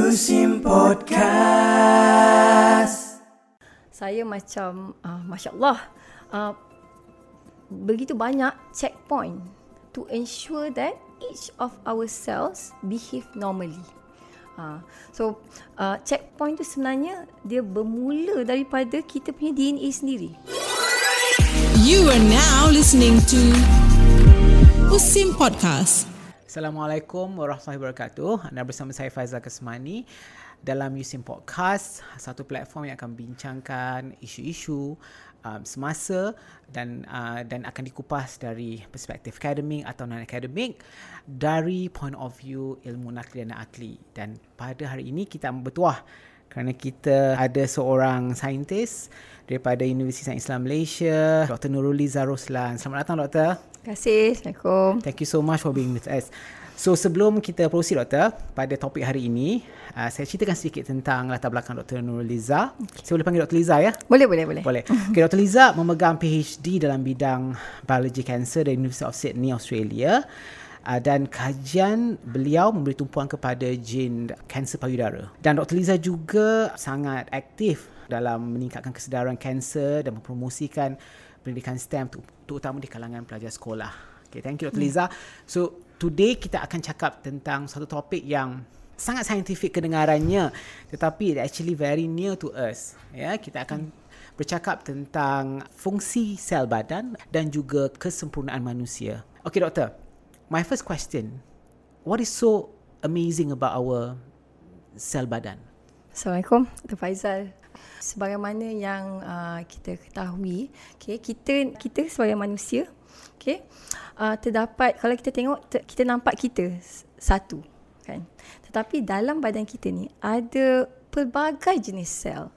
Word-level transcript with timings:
Yusim 0.00 0.64
Podcast. 0.64 1.20
Saya 3.92 4.24
macam 4.24 4.96
uh, 5.04 5.20
Masya 5.28 5.52
Allah 5.52 5.76
uh, 6.32 6.56
Begitu 7.68 8.16
banyak 8.16 8.48
checkpoint 8.72 9.36
To 9.92 10.08
ensure 10.08 10.72
that 10.72 10.96
each 11.20 11.52
of 11.60 11.76
our 11.84 12.08
cells 12.08 12.72
behave 12.80 13.28
normally 13.36 13.84
uh, 14.56 14.80
So 15.12 15.44
uh, 15.76 16.00
checkpoint 16.00 16.56
tu 16.56 16.64
sebenarnya 16.64 17.28
Dia 17.44 17.60
bermula 17.60 18.40
daripada 18.48 19.04
kita 19.04 19.36
punya 19.36 19.52
DNA 19.52 19.92
sendiri 19.92 20.32
You 21.84 22.08
are 22.08 22.24
now 22.24 22.72
listening 22.72 23.20
to 23.28 23.40
Usim 24.88 25.36
Podcast. 25.36 26.19
Assalamualaikum 26.50 27.38
warahmatullahi 27.38 27.78
wabarakatuh. 27.78 28.50
Anda 28.50 28.66
bersama 28.66 28.90
saya 28.90 29.06
Faizal 29.06 29.38
Kesmani 29.38 30.02
dalam 30.58 30.98
Usim 30.98 31.22
Podcast, 31.22 32.02
satu 32.18 32.42
platform 32.42 32.90
yang 32.90 32.98
akan 32.98 33.14
bincangkan 33.14 34.18
isu-isu 34.18 34.98
um, 35.46 35.62
semasa 35.62 36.34
dan 36.66 37.06
uh, 37.06 37.46
dan 37.46 37.62
akan 37.62 37.86
dikupas 37.86 38.42
dari 38.42 38.82
perspektif 38.90 39.38
akademik 39.38 39.86
atau 39.86 40.10
non 40.10 40.26
akademik 40.26 40.82
dari 41.22 41.86
point 41.86 42.18
of 42.18 42.34
view 42.42 42.82
ilmu 42.82 43.14
nakli 43.14 43.46
dan 43.46 43.54
akli. 43.54 43.94
Dan 44.10 44.34
pada 44.58 44.90
hari 44.90 45.06
ini 45.06 45.30
kita 45.30 45.54
bertuah 45.54 46.02
kerana 46.50 46.74
kita 46.74 47.38
ada 47.38 47.62
seorang 47.62 48.34
saintis 48.34 49.06
daripada 49.46 49.86
Universiti 49.86 50.26
Sains 50.26 50.42
Islam 50.42 50.66
Malaysia, 50.66 51.46
Dr. 51.46 51.70
Nuruliza 51.70 52.26
Roslan. 52.26 52.74
Selamat 52.74 53.06
datang 53.06 53.22
Doktor. 53.22 53.69
Terima 53.80 53.96
kasih 53.96 54.36
Assalamualaikum 54.36 55.00
Thank 55.00 55.24
you 55.24 55.28
so 55.32 55.40
much 55.40 55.64
for 55.64 55.72
being 55.72 55.96
with 55.96 56.04
us. 56.04 56.28
So 56.76 56.92
sebelum 56.92 57.40
kita 57.40 57.64
proceed 57.72 57.96
doktor 57.96 58.28
pada 58.52 58.76
topik 58.76 59.00
hari 59.00 59.24
ini, 59.24 59.64
uh, 59.96 60.12
saya 60.12 60.28
ceritakan 60.28 60.52
sedikit 60.52 60.84
tentang 60.92 61.32
latar 61.32 61.48
belakang 61.48 61.80
Dr. 61.80 62.04
Nurul 62.04 62.28
Liza. 62.28 62.76
Saya 62.76 63.12
boleh 63.16 63.24
panggil 63.24 63.40
Dr. 63.48 63.56
Liza 63.56 63.80
ya? 63.80 63.96
Boleh 64.04 64.28
boleh 64.28 64.44
boleh 64.44 64.60
Boleh. 64.60 64.84
Okay, 65.08 65.24
Dr. 65.24 65.40
Liza 65.40 65.72
memegang 65.72 66.20
PhD 66.20 66.76
dalam 66.76 67.00
bidang 67.00 67.56
biologi 67.88 68.20
kanser 68.20 68.68
dari 68.68 68.76
University 68.76 69.08
of 69.08 69.16
Sydney, 69.16 69.48
Australia. 69.48 70.28
Uh, 70.84 71.00
dan 71.00 71.24
kajian 71.24 72.20
beliau 72.20 72.76
memberi 72.76 72.92
tumpuan 72.92 73.32
kepada 73.32 73.64
jin 73.80 74.28
kanser 74.44 74.76
payudara. 74.76 75.32
Dan 75.40 75.56
Dr. 75.56 75.72
Liza 75.72 75.96
juga 75.96 76.76
sangat 76.76 77.32
aktif 77.32 77.88
dalam 78.12 78.60
meningkatkan 78.60 78.92
kesedaran 78.92 79.40
kanser 79.40 80.04
dan 80.04 80.20
mempromosikan 80.20 81.00
pendidikan 81.40 81.76
STEM 81.76 82.08
terutama 82.44 82.80
di 82.80 82.88
kalangan 82.88 83.24
pelajar 83.24 83.52
sekolah. 83.52 83.92
Okay, 84.30 84.40
thank 84.44 84.62
you 84.62 84.70
Dr. 84.70 84.78
Liza. 84.78 85.04
So, 85.42 85.82
today 85.98 86.38
kita 86.38 86.62
akan 86.62 86.80
cakap 86.80 87.18
tentang 87.24 87.66
satu 87.66 87.88
topik 87.88 88.22
yang 88.22 88.62
sangat 89.00 89.24
saintifik 89.26 89.80
kedengarannya 89.80 90.52
tetapi 90.92 91.34
it 91.34 91.38
actually 91.40 91.72
very 91.72 92.04
near 92.04 92.36
to 92.36 92.52
us. 92.52 92.94
Ya, 93.16 93.34
kita 93.40 93.64
akan 93.64 93.88
bercakap 94.36 94.84
tentang 94.84 95.64
fungsi 95.72 96.36
sel 96.36 96.68
badan 96.68 97.16
dan 97.32 97.48
juga 97.48 97.88
kesempurnaan 97.90 98.60
manusia. 98.60 99.24
Okay, 99.44 99.60
doktor. 99.60 99.96
My 100.52 100.64
first 100.64 100.84
question. 100.84 101.40
What 102.04 102.20
is 102.20 102.32
so 102.32 102.72
amazing 103.00 103.52
about 103.52 103.76
our 103.76 104.16
sel 104.96 105.24
badan? 105.28 105.60
Assalamualaikum 106.10 106.66
Dr. 106.84 106.98
Faizal 106.98 107.59
sebagaimana 108.00 108.66
yang 108.70 109.20
uh, 109.20 109.60
kita 109.64 109.96
ketahui 110.00 110.72
okay, 110.96 111.20
kita 111.20 111.76
kita 111.76 112.06
sebagai 112.08 112.36
manusia 112.36 112.88
okay, 113.36 113.64
uh, 114.16 114.34
terdapat 114.36 114.96
kalau 114.98 115.14
kita 115.16 115.30
tengok 115.30 115.58
ter, 115.68 115.80
kita 115.84 116.02
nampak 116.04 116.36
kita 116.38 116.76
satu 117.20 117.60
kan? 118.04 118.24
Tetapi 118.68 119.02
dalam 119.04 119.42
badan 119.42 119.66
kita 119.66 119.90
ni 119.90 120.08
ada 120.22 120.88
pelbagai 121.10 121.76
jenis 121.90 122.10
sel 122.10 122.48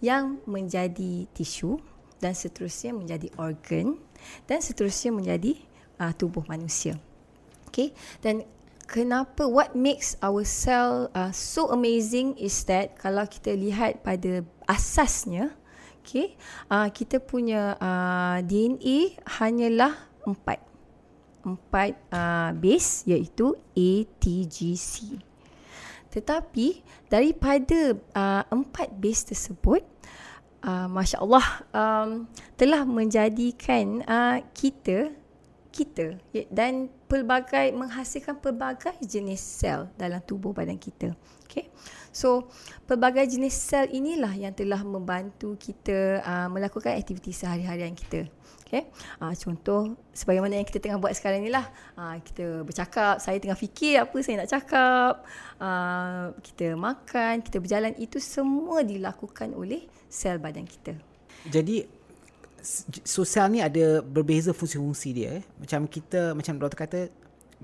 yang 0.00 0.40
menjadi 0.48 1.28
tisu 1.36 1.76
dan 2.20 2.32
seterusnya 2.32 2.96
menjadi 2.96 3.28
organ 3.36 4.00
dan 4.48 4.60
seterusnya 4.64 5.12
menjadi 5.12 5.56
uh, 6.00 6.12
tubuh 6.16 6.44
manusia 6.48 6.96
okay? 7.70 7.94
Dan 8.18 8.42
kenapa 8.90 9.46
what 9.46 9.78
makes 9.78 10.18
our 10.18 10.42
cell 10.42 11.06
uh, 11.14 11.30
so 11.30 11.70
amazing 11.70 12.34
is 12.34 12.66
that 12.66 12.98
kalau 12.98 13.22
kita 13.30 13.54
lihat 13.54 14.02
pada 14.02 14.42
asasnya 14.70 15.50
okay 15.98 16.38
uh, 16.70 16.86
kita 16.94 17.18
punya 17.18 17.74
uh, 17.82 18.38
DNA 18.46 19.18
hanyalah 19.26 19.98
empat. 20.22 20.62
Empat 21.40 21.96
uh, 22.12 22.52
base 22.52 23.08
iaitu 23.08 23.56
A 23.56 23.90
T 24.20 24.44
G 24.44 24.76
C. 24.76 25.16
Tetapi 26.12 26.84
daripada 27.08 27.96
uh, 28.12 28.42
empat 28.52 28.92
base 28.92 29.32
tersebut 29.32 29.80
uh, 30.66 30.84
masya 30.90 31.16
Allah 31.22 31.46
um, 31.72 32.28
telah 32.60 32.84
menjadikan 32.84 34.04
uh, 34.04 34.44
kita 34.52 35.16
kita 35.70 36.18
dan 36.50 36.90
pelbagai 37.06 37.70
menghasilkan 37.74 38.38
pelbagai 38.38 38.98
jenis 39.02 39.38
sel 39.38 39.90
dalam 39.94 40.18
tubuh 40.22 40.50
badan 40.54 40.78
kita. 40.78 41.14
Okay. 41.46 41.66
So, 42.14 42.46
pelbagai 42.86 43.26
jenis 43.26 43.54
sel 43.54 43.90
inilah 43.90 44.34
yang 44.34 44.54
telah 44.54 44.82
membantu 44.82 45.54
kita 45.58 46.22
uh, 46.22 46.48
melakukan 46.50 46.94
aktiviti 46.94 47.34
sehari-harian 47.34 47.94
kita. 47.94 48.26
Okay. 48.66 48.86
Uh, 49.18 49.34
contoh, 49.34 49.98
sebagaimana 50.14 50.62
yang 50.62 50.66
kita 50.66 50.78
tengah 50.78 51.02
buat 51.02 51.10
sekarang 51.14 51.42
ni 51.42 51.50
lah. 51.50 51.66
Uh, 51.98 52.22
kita 52.22 52.62
bercakap, 52.62 53.18
saya 53.18 53.42
tengah 53.42 53.58
fikir 53.58 53.98
apa 53.98 54.16
saya 54.22 54.46
nak 54.46 54.50
cakap. 54.50 55.12
Uh, 55.58 56.34
kita 56.38 56.78
makan, 56.78 57.42
kita 57.42 57.58
berjalan. 57.58 57.98
Itu 57.98 58.22
semua 58.22 58.86
dilakukan 58.86 59.54
oleh 59.58 59.90
sel 60.06 60.38
badan 60.38 60.66
kita. 60.66 60.94
Jadi 61.50 61.99
sosial 63.06 63.48
ni 63.50 63.60
ada 63.64 64.04
berbeza 64.04 64.54
fungsi-fungsi 64.54 65.08
dia 65.12 65.40
eh. 65.40 65.44
Macam 65.58 65.84
kita 65.88 66.36
macam 66.36 66.56
doktor 66.60 66.78
kata 66.86 67.00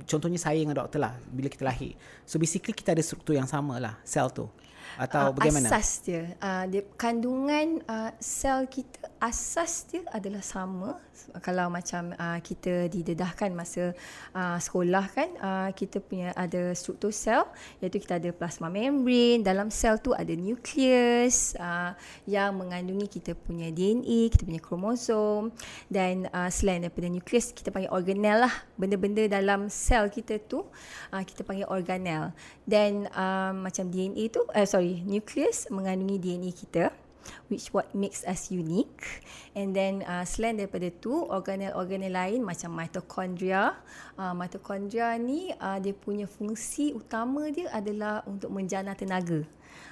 contohnya 0.04 0.36
saya 0.36 0.60
dengan 0.60 0.76
doktor 0.76 1.00
lah 1.00 1.14
bila 1.28 1.48
kita 1.48 1.64
lahir. 1.64 1.96
So 2.28 2.36
basically 2.36 2.76
kita 2.76 2.92
ada 2.92 3.02
struktur 3.04 3.36
yang 3.36 3.48
sama 3.48 3.80
lah 3.80 3.96
sel 4.04 4.28
tu 4.32 4.48
atau 4.96 5.30
uh, 5.30 5.32
bagaimana? 5.36 5.68
Asas 5.68 6.00
dia, 6.08 6.32
uh, 6.40 6.64
dia 6.64 6.82
kandungan 6.96 7.84
uh, 7.84 8.10
sel 8.16 8.64
kita 8.66 9.12
asas 9.26 9.90
dia 9.90 10.06
adalah 10.14 10.38
sama. 10.38 11.02
Kalau 11.42 11.66
macam 11.66 12.14
uh, 12.14 12.38
kita 12.38 12.86
didedahkan 12.86 13.50
masa 13.50 13.90
uh, 14.30 14.58
sekolah 14.62 15.04
kan, 15.10 15.30
uh, 15.42 15.68
kita 15.74 15.98
punya 15.98 16.30
ada 16.38 16.70
struktur 16.78 17.10
sel, 17.10 17.42
iaitu 17.82 17.98
kita 17.98 18.22
ada 18.22 18.30
plasma 18.30 18.70
membrane. 18.70 19.42
Dalam 19.42 19.74
sel 19.74 19.98
tu 19.98 20.14
ada 20.14 20.30
nukleus 20.30 21.58
uh, 21.58 21.98
yang 22.30 22.54
mengandungi 22.54 23.10
kita 23.10 23.34
punya 23.34 23.74
DNA, 23.74 24.30
kita 24.30 24.46
punya 24.46 24.62
kromosom 24.62 25.50
dan 25.90 26.30
uh, 26.30 26.46
selain 26.46 26.86
daripada 26.86 27.10
nukleus 27.10 27.50
kita 27.50 27.74
panggil 27.74 27.90
organel 27.90 28.46
lah. 28.46 28.54
Benda-benda 28.78 29.26
dalam 29.26 29.66
sel 29.66 30.06
kita 30.06 30.38
tu 30.38 30.62
uh, 31.10 31.22
kita 31.26 31.42
panggil 31.42 31.66
organel. 31.66 32.30
Dan 32.62 33.10
uh, 33.10 33.50
macam 33.50 33.90
DNA 33.90 34.30
tu, 34.30 34.46
uh, 34.46 34.66
sorry, 34.68 35.02
nucleus 35.02 35.66
mengandungi 35.74 36.22
DNA 36.22 36.54
kita 36.54 37.05
which 37.48 37.70
what 37.74 37.90
makes 37.96 38.26
us 38.26 38.50
unique. 38.50 39.22
And 39.56 39.72
then 39.72 40.02
uh, 40.04 40.24
selain 40.26 40.58
daripada 40.60 40.90
tu 40.92 41.12
organel-organel 41.26 42.12
lain 42.12 42.40
macam 42.42 42.74
mitochondria. 42.74 43.76
Uh, 44.16 44.32
mitochondria 44.32 45.14
ni 45.16 45.52
uh, 45.56 45.78
dia 45.78 45.94
punya 45.94 46.24
fungsi 46.28 46.92
utama 46.92 47.48
dia 47.52 47.70
adalah 47.72 48.22
untuk 48.24 48.50
menjana 48.52 48.92
tenaga. 48.92 49.44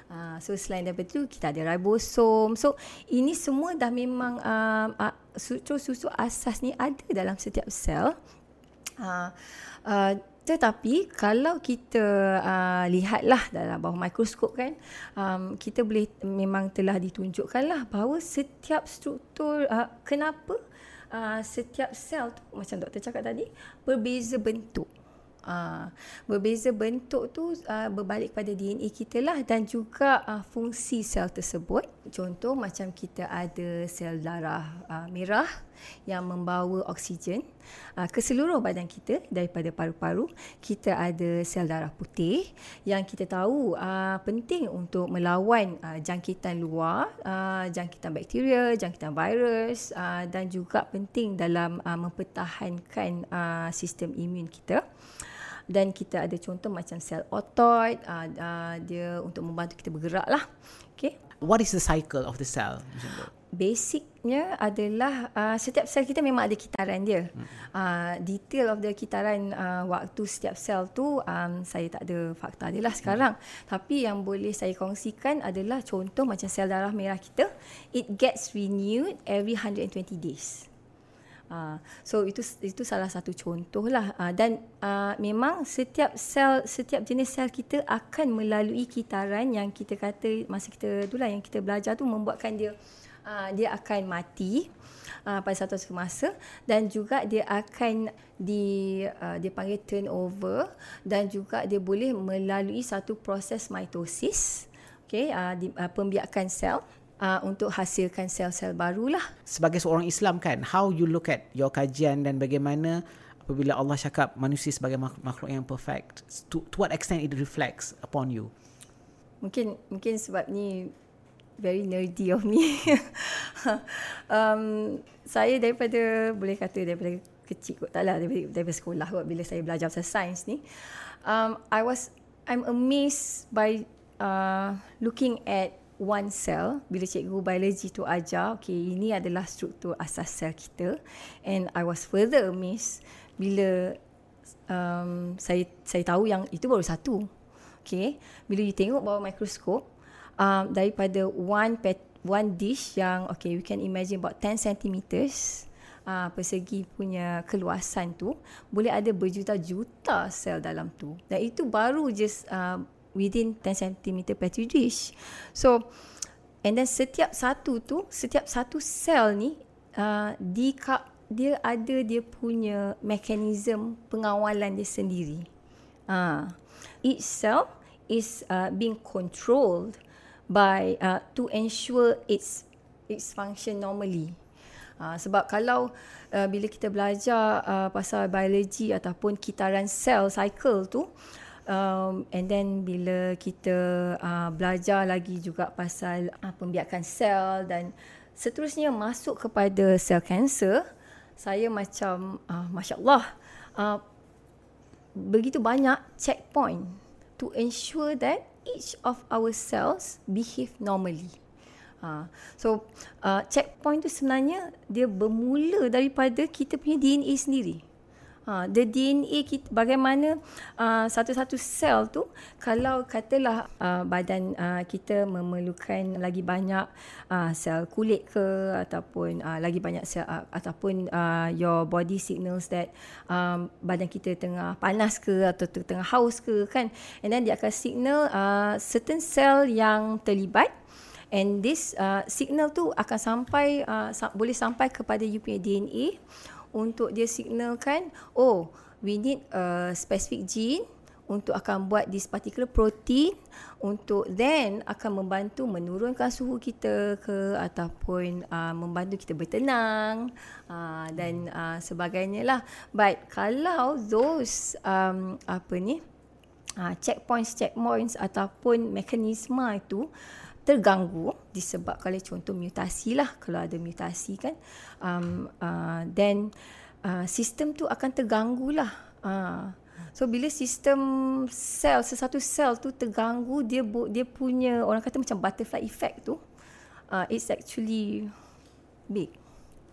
Uh, 0.05 0.37
so 0.37 0.53
selain 0.55 0.85
daripada 0.85 1.09
tu 1.09 1.25
kita 1.25 1.51
ada 1.51 1.75
ribosom. 1.75 2.55
So 2.55 2.77
ini 3.09 3.33
semua 3.33 3.73
dah 3.75 3.89
memang 3.89 4.37
uh, 4.41 4.89
uh, 4.97 5.15
susu-susu 5.35 6.13
asas 6.13 6.61
ni 6.61 6.77
ada 6.77 7.01
dalam 7.11 7.37
setiap 7.41 7.67
sel. 7.73 8.13
Uh, 8.95 9.33
uh, 9.83 10.13
tetapi 10.45 11.09
kalau 11.09 11.57
kita 11.57 12.05
uh, 12.45 12.85
lihatlah 12.93 13.41
dalam 13.49 13.81
bawah 13.81 13.97
mikroskop 13.97 14.53
kan, 14.53 14.77
um, 15.17 15.57
kita 15.57 15.81
boleh 15.81 16.05
memang 16.21 16.69
telah 16.69 17.01
ditunjukkanlah 17.01 17.89
bahawa 17.89 18.21
setiap 18.21 18.85
struktur 18.85 19.65
uh, 19.73 19.89
kenapa 20.05 20.61
uh, 21.09 21.41
setiap 21.41 21.97
sel 21.97 22.37
tu 22.37 22.45
macam 22.53 22.77
doktor 22.77 23.01
cakap 23.01 23.25
tadi 23.25 23.49
berbeza 23.89 24.37
bentuk. 24.37 24.87
Uh, 25.45 25.93
berbeza 26.25 26.73
bentuk 26.73 27.33
tu 27.33 27.53
uh, 27.53 27.89
berbalik 27.93 28.33
pada 28.33 28.53
DNA 28.53 28.89
kita 28.89 29.21
lah 29.21 29.41
dan 29.45 29.65
juga 29.65 30.25
uh, 30.29 30.45
fungsi 30.45 31.01
sel 31.01 31.33
tersebut. 31.33 31.89
Contoh 32.15 32.55
macam 32.55 32.95
kita 32.95 33.27
ada 33.27 33.91
sel 33.91 34.23
darah 34.23 34.87
uh, 34.87 35.11
merah 35.11 35.51
yang 36.07 36.23
membawa 36.23 36.87
oksigen 36.87 37.43
uh, 37.99 38.07
ke 38.07 38.23
seluruh 38.23 38.63
badan 38.63 38.87
kita 38.87 39.19
daripada 39.35 39.75
paru-paru. 39.75 40.31
Kita 40.63 40.95
ada 40.95 41.43
sel 41.43 41.67
darah 41.67 41.91
putih 41.91 42.47
yang 42.87 43.03
kita 43.03 43.27
tahu 43.27 43.75
uh, 43.75 44.23
penting 44.23 44.71
untuk 44.71 45.11
melawan 45.11 45.75
uh, 45.83 45.99
jangkitan 45.99 46.63
luar, 46.63 47.11
uh, 47.27 47.67
jangkitan 47.67 48.15
bakteria, 48.15 48.79
jangkitan 48.79 49.11
virus 49.11 49.91
uh, 49.99 50.23
dan 50.31 50.47
juga 50.47 50.87
penting 50.87 51.35
dalam 51.35 51.83
uh, 51.83 51.99
mempertahankan 51.99 53.27
uh, 53.27 53.69
sistem 53.75 54.15
imun 54.15 54.47
kita. 54.47 54.87
dan 55.65 55.97
kita 55.97 56.29
ada 56.29 56.37
contoh 56.37 56.69
macam 56.69 57.01
sel 57.01 57.25
otot 57.33 57.97
uh, 58.05 58.29
uh, 58.37 58.77
dia 58.85 59.17
untuk 59.25 59.49
membantu 59.49 59.81
kita 59.81 59.89
bergerak 59.89 60.29
lah 60.29 60.45
okay 60.93 61.24
what 61.45 61.61
is 61.61 61.71
the 61.71 61.83
cycle 61.83 62.25
of 62.25 62.41
the 62.41 62.49
cell 62.49 62.81
basicnya 63.55 64.59
adalah 64.59 65.31
uh, 65.31 65.57
setiap 65.57 65.87
sel 65.87 66.03
kita 66.03 66.21
memang 66.21 66.51
ada 66.51 66.59
kitaran 66.59 67.07
dia. 67.07 67.31
Hmm. 67.31 67.47
Uh, 67.71 68.13
detail 68.21 68.75
of 68.75 68.83
the 68.83 68.91
kitaran 68.93 69.55
uh, 69.55 69.87
waktu 69.87 70.23
setiap 70.27 70.59
sel 70.59 70.91
tu 70.91 71.23
um, 71.23 71.53
saya 71.63 71.87
tak 71.89 72.03
ada 72.05 72.35
fakta 72.35 72.75
dia 72.75 72.83
lah 72.83 72.93
sekarang. 72.93 73.33
Hmm. 73.39 73.71
Tapi 73.71 74.05
yang 74.05 74.27
boleh 74.27 74.51
saya 74.51 74.75
kongsikan 74.75 75.41
adalah 75.41 75.81
contoh 75.87 76.27
macam 76.27 76.51
sel 76.51 76.67
darah 76.67 76.91
merah 76.91 77.17
kita, 77.17 77.49
it 77.95 78.11
gets 78.19 78.53
renewed 78.53 79.17
every 79.25 79.55
120 79.55 80.19
days. 80.19 80.74
Uh, 81.55 81.79
so 82.03 82.27
itu 82.27 82.43
itu 82.67 82.83
salah 82.83 83.07
satu 83.07 83.31
contoh 83.31 83.87
lah 83.87 84.11
uh, 84.19 84.35
dan 84.35 84.59
uh, 84.83 85.15
memang 85.23 85.63
setiap 85.63 86.19
sel 86.19 86.67
setiap 86.67 87.07
jenis 87.07 87.31
sel 87.31 87.47
kita 87.47 87.87
akan 87.87 88.35
melalui 88.35 88.91
kitaran 88.91 89.55
yang 89.55 89.71
kita 89.71 89.95
kata 89.95 90.51
masa 90.51 90.75
kita 90.75 91.07
dulu 91.07 91.23
lah 91.23 91.31
yang 91.31 91.39
kita 91.39 91.63
belajar 91.63 91.95
tu 91.95 92.03
membuatkan 92.11 92.59
dia 92.59 92.75
uh, 93.23 93.55
dia 93.55 93.71
akan 93.71 94.03
mati 94.03 94.67
uh, 95.23 95.39
pada 95.47 95.55
satu 95.55 95.79
masa 95.95 96.35
dan 96.67 96.91
juga 96.91 97.23
dia 97.23 97.47
akan 97.47 98.11
di 98.35 99.07
uh, 99.07 99.39
dia 99.39 99.55
panggil 99.55 99.79
turnover 99.87 100.75
dan 101.07 101.31
juga 101.31 101.63
dia 101.71 101.79
boleh 101.79 102.11
melalui 102.11 102.83
satu 102.83 103.15
proses 103.15 103.71
mitosis. 103.71 104.67
Okey 105.07 105.31
uh, 105.31 105.55
di, 105.55 105.71
uh, 105.71 105.91
pembiakan 105.93 106.51
sel 106.51 106.83
Uh, 107.15 107.39
untuk 107.47 107.71
hasilkan 107.71 108.27
sel-sel 108.27 108.75
barulah. 108.75 109.23
Sebagai 109.47 109.79
seorang 109.79 110.03
Islam 110.03 110.43
kan, 110.43 110.67
how 110.67 110.91
you 110.91 111.07
look 111.07 111.31
at 111.31 111.47
your 111.55 111.71
kajian 111.71 112.27
dan 112.27 112.43
bagaimana 112.43 113.07
apabila 113.39 113.79
Allah 113.79 113.95
cakap 113.95 114.35
manusia 114.35 114.75
sebagai 114.75 114.99
makhluk 114.99 115.47
yang 115.47 115.63
perfect, 115.63 116.27
to, 116.51 116.67
to 116.75 116.77
what 116.81 116.91
extent 116.91 117.23
it 117.23 117.31
reflects 117.39 117.95
upon 118.03 118.35
you? 118.35 118.51
Mungkin 119.39 119.79
mungkin 119.93 120.19
sebab 120.19 120.51
ni 120.51 120.91
very 121.61 121.87
nerdy 121.87 122.35
of 122.35 122.43
me. 122.43 122.81
um, 124.37 124.97
saya 125.23 125.61
daripada 125.61 126.33
boleh 126.35 126.59
kata 126.59 126.83
daripada 126.83 127.21
kecil 127.45 127.77
kot 127.77 127.93
taklah 127.93 128.17
daripada, 128.17 128.51
daripada 128.51 128.77
sekolah 128.81 129.07
kot 129.13 129.25
bila 129.29 129.43
saya 129.45 129.61
belajar 129.61 129.93
pasal 129.93 130.07
sains 130.07 130.49
ni. 130.49 130.65
Um, 131.29 131.61
I 131.71 131.85
was 131.85 132.11
I'm 132.49 132.65
amazed 132.65 133.49
by 133.53 133.85
uh, 134.21 134.77
looking 135.01 135.41
at 135.45 135.77
one 136.05 136.29
cell 136.29 136.85
bila 136.93 137.09
cikgu 137.09 137.41
biologi 137.41 137.89
tu 137.89 138.05
ajar 138.05 138.61
okay 138.61 138.77
ini 138.77 139.17
adalah 139.17 139.49
struktur 139.49 139.97
asas 139.97 140.29
sel 140.29 140.53
kita. 140.53 141.01
And 141.41 141.73
I 141.73 141.83
was 141.83 142.05
further 142.05 142.53
amazed 142.53 143.01
bila 143.41 143.97
um, 144.69 145.35
saya 145.41 145.65
saya 145.83 146.05
tahu 146.05 146.29
yang 146.29 146.45
itu 146.53 146.69
baru 146.69 146.85
satu 146.85 147.25
okay. 147.81 148.21
Bila 148.45 148.61
you 148.65 148.77
tengok 148.77 149.05
bawah 149.05 149.21
mikroskop 149.21 149.85
um, 150.41 150.65
daripada 150.73 151.29
one 151.29 151.77
pet, 151.77 152.01
one 152.25 152.57
dish 152.57 152.97
yang 152.97 153.29
okay 153.29 153.57
we 153.57 153.65
can 153.65 153.81
imagine 153.81 154.21
about 154.21 154.41
10 154.41 154.57
centimeters 154.57 155.69
uh, 156.09 156.29
persegi 156.33 156.89
punya 156.97 157.43
keluasan 157.45 158.17
tu 158.17 158.37
boleh 158.73 158.93
ada 158.93 159.11
berjuta-juta 159.13 160.33
sel 160.33 160.61
dalam 160.61 160.89
tu. 160.97 161.17
Dan 161.29 161.45
itu 161.45 161.69
baru 161.69 162.09
just 162.13 162.49
uh, 162.49 162.81
within 163.15 163.57
10 163.63 163.75
centimeter 163.75 164.35
petri 164.35 164.69
dish 164.69 165.15
so 165.57 165.89
and 166.67 166.77
then 166.77 166.87
setiap 166.87 167.33
satu 167.33 167.81
tu 167.81 168.05
setiap 168.11 168.45
satu 168.51 168.83
sel 168.83 169.33
ni 169.39 169.57
uh, 169.97 170.35
di 170.39 170.75
dia 171.33 171.57
ada 171.65 171.97
dia 172.05 172.21
punya 172.21 172.99
mekanisme 173.01 173.97
pengawalan 174.13 174.77
dia 174.77 174.87
sendiri 174.87 175.41
uh, 176.11 176.47
each 177.01 177.25
cell 177.25 177.71
is 178.09 178.45
uh, 178.51 178.69
being 178.69 178.97
controlled 179.01 179.97
by 180.49 180.97
uh, 181.01 181.21
to 181.35 181.49
ensure 181.53 182.21
its 182.29 182.69
its 183.09 183.33
function 183.33 183.81
normally. 183.81 184.33
Uh, 184.95 185.19
sebab 185.19 185.51
kalau 185.51 185.91
uh, 186.31 186.47
bila 186.47 186.71
kita 186.71 186.87
belajar 186.87 187.61
uh, 187.67 187.89
pasal 187.91 188.31
biologi 188.31 188.95
ataupun 188.95 189.35
kitaran 189.35 189.91
sel 189.91 190.31
cycle 190.31 190.87
tu 190.87 191.03
um, 191.69 192.25
and 192.33 192.47
then 192.49 192.83
bila 192.85 193.37
kita 193.37 193.77
uh, 194.21 194.49
belajar 194.53 195.05
lagi 195.09 195.41
juga 195.41 195.73
pasal 195.73 196.33
uh, 196.41 196.53
pembiakan 196.57 197.03
sel 197.05 197.65
dan 197.69 197.93
seterusnya 198.35 198.91
masuk 198.91 199.49
kepada 199.49 199.97
sel 200.01 200.21
kanser 200.21 200.85
saya 201.35 201.67
macam 201.69 202.39
uh, 202.47 202.67
masya-Allah 202.71 203.25
uh, 203.77 203.99
begitu 205.15 205.63
banyak 205.63 205.99
checkpoint 206.19 206.87
to 207.39 207.51
ensure 207.55 208.19
that 208.19 208.43
each 208.67 208.97
of 209.05 209.23
our 209.31 209.53
cells 209.53 210.19
behave 210.27 210.73
normally. 210.81 211.31
Ha. 212.03 212.29
So 212.61 212.85
uh, 213.25 213.45
checkpoint 213.49 214.05
tu 214.05 214.11
sebenarnya 214.13 214.75
dia 214.91 215.09
bermula 215.09 215.89
daripada 215.89 216.45
kita 216.45 216.77
punya 216.77 217.01
DNA 217.01 217.35
sendiri. 217.39 217.77
Ha, 218.45 218.69
the 218.69 218.85
DNA 218.85 219.41
kita 219.49 219.73
bagaimana 219.73 220.37
uh, 220.77 221.09
satu-satu 221.09 221.57
sel 221.57 222.13
tu 222.13 222.29
kalau 222.61 223.01
katalah 223.09 223.73
uh, 223.81 224.05
badan 224.05 224.53
uh, 224.61 224.85
kita 224.85 225.25
memerlukan 225.25 226.21
lagi 226.21 226.45
banyak 226.45 226.85
uh, 227.33 227.51
sel 227.57 227.89
kulit 227.89 228.29
ke 228.29 228.45
ataupun 228.85 229.41
uh, 229.41 229.57
lagi 229.65 229.81
banyak 229.81 230.05
sel 230.05 230.29
uh, 230.29 230.45
ataupun 230.53 231.09
uh, 231.09 231.49
your 231.57 231.89
body 231.89 232.21
signals 232.21 232.69
that 232.69 232.93
um, 233.33 233.73
badan 233.81 234.13
kita 234.13 234.37
tengah 234.37 234.77
panas 234.77 235.17
ke 235.17 235.49
atau 235.49 235.65
tengah 235.65 236.05
haus 236.05 236.45
ke 236.45 236.69
kan? 236.69 236.93
And 237.25 237.33
then 237.33 237.49
dia 237.49 237.57
akan 237.57 237.73
signal 237.73 238.29
uh, 238.29 238.77
certain 238.77 239.25
cell 239.25 239.65
yang 239.65 240.21
terlibat. 240.21 240.69
And 241.35 241.65
this 241.65 241.97
uh, 241.99 242.23
signal 242.31 242.71
tu 242.71 242.95
akan 242.95 243.19
sampai 243.19 243.83
uh, 243.83 244.15
sa- 244.15 244.31
boleh 244.31 244.55
sampai 244.55 244.87
kepada 244.87 245.27
you 245.27 245.43
punya 245.43 245.59
DNA 245.59 246.21
untuk 246.75 247.15
dia 247.15 247.25
signalkan 247.31 248.11
oh 248.35 248.69
we 249.01 249.17
need 249.17 249.41
a 249.55 249.95
specific 249.95 250.45
gene 250.45 250.85
untuk 251.25 251.57
akan 251.57 251.89
buat 251.89 252.05
this 252.13 252.29
particular 252.29 252.69
protein 252.69 253.33
untuk 253.81 254.29
then 254.29 254.85
akan 254.85 255.25
membantu 255.25 255.65
menurunkan 255.65 256.29
suhu 256.29 256.61
kita 256.61 257.17
ke 257.21 257.57
ataupun 257.57 258.45
uh, 258.49 258.75
membantu 258.77 259.17
kita 259.17 259.33
bertenang 259.33 260.29
uh, 260.69 261.09
dan 261.17 261.49
uh, 261.49 261.79
sebagainya 261.81 262.45
lah. 262.45 262.61
But 262.93 263.29
kalau 263.33 263.97
those 263.97 264.77
um, 264.85 265.41
apa 265.49 265.75
ni 265.81 266.05
uh, 266.77 266.95
checkpoints 267.01 267.57
checkpoints 267.57 268.21
ataupun 268.21 268.93
mekanisme 268.93 269.65
itu 269.73 270.09
terganggu 270.65 271.37
disebabkan 271.53 272.11
oleh 272.11 272.25
contoh 272.25 272.57
mutasi 272.57 273.13
lah 273.13 273.37
kalau 273.37 273.61
ada 273.61 273.77
mutasi 273.77 274.41
kan. 274.41 274.57
Um, 274.99 275.53
uh, 275.61 276.09
then 276.11 276.51
uh, 277.05 277.29
sistem 277.29 277.77
tu 277.77 277.85
akan 277.85 278.11
terganggu 278.11 278.73
lah. 278.73 278.91
Uh, 279.21 279.71
so 280.11 280.27
bila 280.27 280.49
sistem 280.49 280.99
sel 281.53 282.01
sesuatu 282.03 282.41
sel 282.41 282.81
tu 282.81 282.91
terganggu 282.91 283.63
dia 283.63 283.85
dia 284.11 284.25
punya 284.27 284.83
orang 284.83 285.05
kata 285.05 285.21
macam 285.21 285.39
butterfly 285.39 285.81
effect 285.85 286.27
tu 286.27 286.35
uh, 287.13 287.27
it's 287.31 287.53
actually 287.53 288.27
big. 289.07 289.31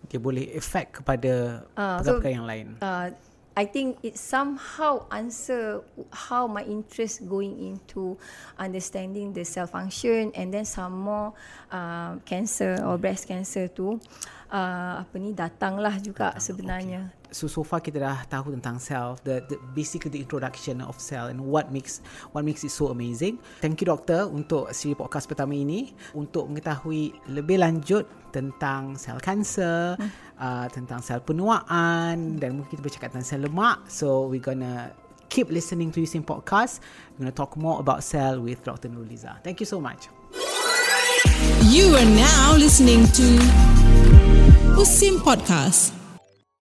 Dia 0.09 0.17
boleh 0.17 0.49
efek 0.57 1.03
kepada 1.03 1.63
uh, 1.77 1.99
perkara 2.01 2.31
so, 2.31 2.37
yang 2.41 2.47
lain. 2.49 2.67
uh, 2.81 3.07
I 3.51 3.67
think 3.67 3.99
it 3.99 4.15
somehow 4.15 5.07
answer 5.11 5.83
how 6.11 6.47
my 6.47 6.63
interest 6.63 7.27
going 7.27 7.59
into 7.59 8.15
understanding 8.55 9.33
the 9.35 9.43
cell 9.43 9.67
function 9.67 10.31
and 10.35 10.53
then 10.53 10.63
some 10.63 10.95
more 11.03 11.35
uh, 11.67 12.15
cancer 12.23 12.79
or 12.79 12.95
breast 12.95 13.27
cancer 13.27 13.67
tu 13.67 13.99
uh, 14.47 15.03
apa 15.03 15.15
ni 15.19 15.35
datanglah 15.35 15.99
juga 15.99 16.31
Datang, 16.31 16.43
sebenarnya. 16.43 17.01
Okay. 17.11 17.20
So 17.31 17.47
so 17.47 17.63
far 17.63 17.79
kita 17.79 18.03
dah 18.03 18.27
tahu 18.27 18.51
tentang 18.59 18.77
cell, 18.77 19.15
the, 19.23 19.39
the 19.47 19.55
basically 19.71 20.11
the 20.11 20.21
introduction 20.21 20.83
of 20.83 20.99
cell 20.99 21.31
and 21.31 21.39
what 21.39 21.71
makes 21.71 22.03
what 22.35 22.43
makes 22.43 22.67
it 22.67 22.75
so 22.75 22.91
amazing. 22.91 23.39
Thank 23.63 23.79
you 23.79 23.87
doktor 23.87 24.27
untuk 24.27 24.75
siri 24.75 24.93
podcast 24.93 25.31
pertama 25.31 25.55
ini 25.55 25.95
untuk 26.11 26.51
mengetahui 26.51 27.15
lebih 27.31 27.63
lanjut 27.63 28.03
tentang 28.35 28.95
sel 28.95 29.19
kanser, 29.19 29.95
hmm. 29.95 30.11
uh, 30.39 30.67
tentang 30.71 30.99
sel 30.99 31.23
penuaan 31.23 32.39
dan 32.39 32.59
mungkin 32.59 32.75
kita 32.75 32.83
bercakap 32.83 33.15
tentang 33.15 33.27
sel 33.27 33.41
lemak. 33.47 33.87
So 33.87 34.27
we 34.27 34.43
gonna 34.43 34.91
keep 35.31 35.47
listening 35.47 35.95
to 35.95 36.03
using 36.03 36.23
podcast. 36.23 36.83
We're 37.15 37.27
gonna 37.27 37.35
talk 37.35 37.55
more 37.55 37.79
about 37.79 38.03
cell 38.03 38.43
with 38.43 38.59
Dr. 38.67 38.91
Nuliza. 38.91 39.39
Thank 39.43 39.63
you 39.63 39.67
so 39.67 39.79
much. 39.79 40.11
You 41.71 41.95
are 41.95 42.05
now 42.05 42.55
listening 42.57 43.07
to 43.15 43.25
Usim 44.75 45.21
Podcast. 45.23 46.00